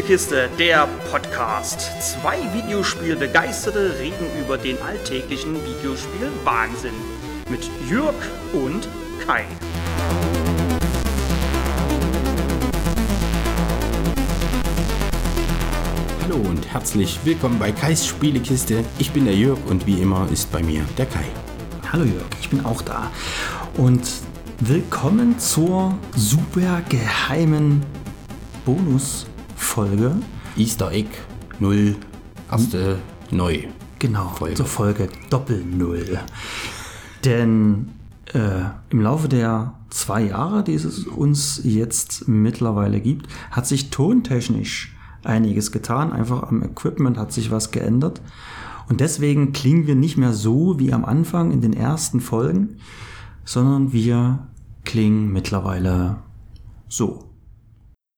Spielekiste, 0.00 0.48
der 0.58 0.88
Podcast. 1.10 1.90
Zwei 2.00 2.38
Videospielbegeisterte 2.54 3.98
reden 3.98 4.24
über 4.42 4.56
den 4.56 4.80
alltäglichen 4.80 5.54
Videospiel-Wahnsinn. 5.56 6.94
Mit 7.50 7.68
Jürg 7.86 8.14
und 8.54 8.88
Kai. 9.26 9.44
Hallo 16.22 16.36
und 16.48 16.66
herzlich 16.72 17.20
willkommen 17.24 17.58
bei 17.58 17.70
Kais 17.70 18.06
Spielekiste. 18.06 18.82
Ich 18.98 19.10
bin 19.10 19.26
der 19.26 19.34
Jörg 19.34 19.58
und 19.68 19.86
wie 19.86 20.00
immer 20.00 20.26
ist 20.32 20.50
bei 20.50 20.62
mir 20.62 20.82
der 20.96 21.04
Kai. 21.04 21.26
Hallo 21.92 22.04
Jörg, 22.04 22.24
ich 22.40 22.48
bin 22.48 22.64
auch 22.64 22.80
da. 22.80 23.10
Und 23.76 24.00
willkommen 24.60 25.38
zur 25.38 25.98
super 26.16 26.80
geheimen 26.88 27.84
Bonusfolge. 29.60 30.16
Easter 30.56 30.90
Egg 30.90 31.10
0, 31.60 31.94
erste 32.50 32.98
neu. 33.30 33.58
Genau, 33.98 34.28
Folge. 34.30 34.54
zur 34.54 34.66
Folge 34.66 35.08
Doppel 35.28 35.62
Null. 35.64 36.18
Denn 37.24 37.90
äh, 38.32 38.62
im 38.88 39.00
Laufe 39.00 39.28
der 39.28 39.74
zwei 39.90 40.22
Jahre, 40.22 40.64
die 40.64 40.74
es 40.74 41.06
uns 41.06 41.60
jetzt 41.62 42.26
mittlerweile 42.26 43.00
gibt, 43.00 43.28
hat 43.50 43.66
sich 43.66 43.90
tontechnisch 43.90 44.96
einiges 45.22 45.70
getan. 45.70 46.12
Einfach 46.12 46.44
am 46.44 46.62
Equipment 46.62 47.18
hat 47.18 47.32
sich 47.32 47.50
was 47.50 47.70
geändert. 47.70 48.22
Und 48.88 49.00
deswegen 49.00 49.52
klingen 49.52 49.86
wir 49.86 49.94
nicht 49.94 50.16
mehr 50.16 50.32
so 50.32 50.78
wie 50.78 50.92
am 50.92 51.04
Anfang 51.04 51.52
in 51.52 51.60
den 51.60 51.74
ersten 51.74 52.20
Folgen, 52.20 52.78
sondern 53.44 53.92
wir 53.92 54.48
klingen 54.84 55.32
mittlerweile 55.32 56.16
so. 56.88 57.29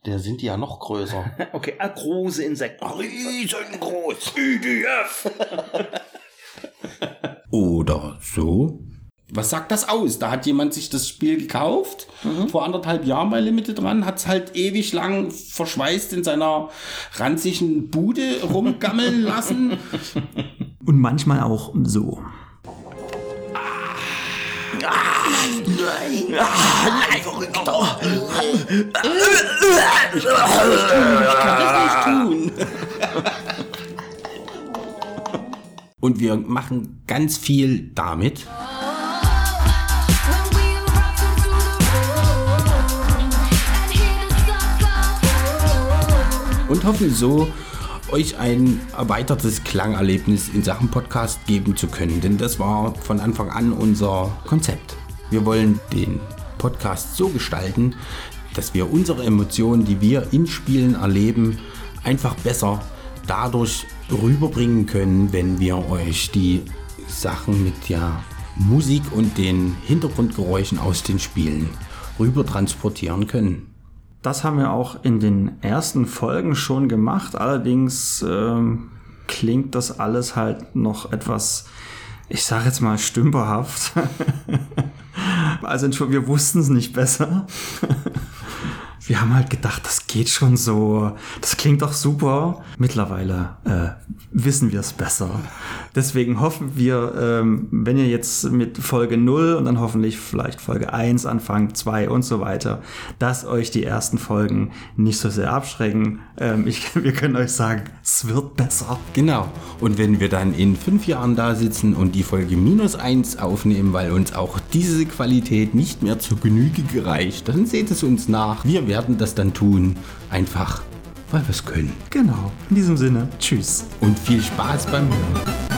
Der 0.05 0.19
sind 0.19 0.41
die 0.41 0.47
ja 0.47 0.57
noch 0.57 0.81
größer. 0.81 1.31
Okay, 1.53 1.75
äh, 1.79 1.89
große 1.89 2.45
Insekten. 2.45 2.85
Riesengroß. 2.85 4.33
IDF. 4.37 5.31
Oder 7.51 8.19
so. 8.21 8.81
Was 9.35 9.49
sagt 9.49 9.71
das 9.71 9.89
aus? 9.89 10.19
Da 10.19 10.31
hat 10.31 10.45
jemand 10.45 10.75
sich 10.75 10.91
das 10.91 11.09
Spiel 11.09 11.39
gekauft, 11.39 12.07
vor 12.49 12.67
anderthalb 12.67 13.07
Jahren 13.07 13.31
bei 13.31 13.41
Limited 13.41 13.79
dran, 13.79 14.05
hat 14.05 14.19
es 14.19 14.27
halt 14.27 14.55
ewig 14.57 14.93
lang 14.93 15.31
verschweißt 15.31 16.13
in 16.13 16.23
seiner 16.23 16.69
ranzigen 17.15 17.89
Bude 17.89 18.43
rumgammeln 18.43 19.23
lassen. 19.23 19.79
Und 20.85 20.99
manchmal 20.99 21.41
auch 21.41 21.73
so. 21.83 22.23
Und 36.01 36.19
wir 36.19 36.37
machen 36.37 37.03
ganz 37.07 37.37
viel 37.39 37.91
damit. 37.95 38.47
Und 46.69 46.85
hoffen 46.85 47.15
so, 47.15 47.49
euch 48.13 48.39
ein 48.39 48.81
erweitertes 48.97 49.65
Klangerlebnis 49.65 50.51
in 50.51 50.63
Sachen 50.63 50.91
Podcast 50.91 51.45
geben 51.47 51.77
zu 51.77 51.87
können. 51.87 52.21
Denn 52.21 52.37
das 52.37 52.59
war 52.59 52.95
von 52.95 53.21
Anfang 53.21 53.49
an 53.49 53.73
unser 53.73 54.31
Konzept. 54.47 54.97
Wir 55.31 55.47
wollen 55.47 55.81
den 55.93 56.21
Podcast 56.59 57.17
so 57.17 57.29
gestalten, 57.29 57.97
dass 58.55 58.75
wir 58.75 58.93
unsere 58.93 59.25
Emotionen, 59.25 59.87
die 59.87 60.03
wir 60.03 60.29
in 60.33 60.47
Spielen 60.47 60.95
erleben, 60.95 61.59
einfach 62.05 62.35
besser 62.35 62.83
dadurch 63.27 63.87
rüberbringen 64.11 64.85
können, 64.85 65.33
wenn 65.33 65.59
wir 65.59 65.89
euch 65.89 66.31
die 66.31 66.63
Sachen 67.09 67.65
mit 67.65 67.89
der 67.89 68.23
Musik 68.57 69.03
und 69.13 69.39
den 69.39 69.75
Hintergrundgeräuschen 69.87 70.79
aus 70.79 71.03
den 71.03 71.19
Spielen 71.19 71.71
rüber 72.19 72.45
transportieren 72.45 73.27
können. 73.27 73.72
Das 74.23 74.45
haben 74.45 74.59
wir 74.59 74.71
auch 74.71 75.03
in 75.03 75.19
den 75.19 75.61
ersten 75.63 76.07
Folgen 76.07 76.55
schon 76.55 76.89
gemacht. 76.89 77.35
Allerdings 77.37 78.25
ähm, 78.27 78.91
klingt 79.27 79.75
das 79.75 79.99
alles 79.99 80.37
halt 80.37 80.77
noch 80.77 81.13
etwas, 81.13 81.67
ich 82.29 82.45
sage 82.45 82.67
jetzt 82.67 82.81
mal, 82.81 82.99
stümperhaft. 82.99 83.93
also 85.63 86.11
wir 86.11 86.29
wussten 86.29 86.61
es 86.61 86.69
nicht 86.69 86.93
besser. 86.93 87.49
Wir 89.05 89.21
haben 89.21 89.35
halt 89.35 89.51
gedacht, 89.51 89.83
das 89.85 90.07
geht 90.07 90.29
schon 90.29 90.57
so. 90.57 91.13
Das 91.41 91.57
klingt 91.57 91.83
doch 91.83 91.93
super. 91.93 92.63
Mittlerweile 92.79 93.57
äh, 93.65 93.89
wissen 94.31 94.71
wir 94.71 94.81
es 94.81 94.93
besser. 94.93 95.41
Deswegen 95.95 96.41
hoffen 96.41 96.73
wir, 96.77 97.13
ähm, 97.21 97.67
wenn 97.71 97.99
ihr 97.99 98.07
jetzt 98.07 98.51
mit 98.51 98.79
Folge 98.79 99.17
0 99.17 99.55
und 99.55 99.65
dann 99.65 99.81
hoffentlich 99.81 100.19
vielleicht 100.19 100.61
Folge 100.61 100.93
1 100.93 101.27
anfangt, 101.27 101.77
2 101.77 102.09
und 102.11 102.23
so 102.23 102.41
weiter, 102.41 102.81
dass 103.19 103.45
euch 103.45 103.71
die 103.71 103.85
ersten 103.85 104.19
Folgen 104.19 104.71
nicht 104.97 105.19
so 105.19 105.31
sehr 105.31 105.53
abschrecken. 105.53 106.21
Ähm, 106.39 106.67
ich, 106.69 106.95
wir 106.95 107.13
können 107.13 107.35
euch 107.35 107.51
sagen, 107.51 107.83
es 108.05 108.29
wird 108.29 108.57
besser. 108.57 109.01
Genau. 109.15 109.51
Und 109.81 109.99
wenn 109.99 110.21
wir 110.21 110.29
dann 110.29 110.55
in 110.55 110.77
fünf 110.77 111.09
Jahren 111.09 111.35
da 111.35 111.57
sitzen 111.57 111.95
und 111.95 112.15
die 112.15 112.23
Folge 112.23 112.57
minus 112.57 112.95
eins 112.95 113.37
aufnehmen, 113.39 113.93
weil 113.93 114.13
uns 114.13 114.33
auch 114.33 114.61
diese 114.73 115.05
Qualität 115.07 115.75
nicht 115.75 116.03
mehr 116.03 116.21
zur 116.21 116.39
Genüge 116.39 116.83
gereicht, 116.83 117.49
dann 117.49 117.67
seht 117.67 117.91
es 117.91 118.05
uns 118.05 118.29
nach. 118.29 118.65
Wir 118.65 118.87
werden 119.03 119.19
das 119.19 119.35
dann 119.35 119.53
tun. 119.53 119.97
Einfach, 120.31 120.83
weil 121.31 121.43
wir 121.43 121.51
es 121.51 121.65
können. 121.65 121.93
Genau. 122.11 122.53
In 122.71 122.77
diesem 122.77 122.97
Sinne, 122.97 123.29
tschüss. 123.39 123.85
Und 124.01 124.19
viel 124.19 124.41
Spaß 124.41 124.87
beim 124.87 125.09
Hören. 125.09 125.72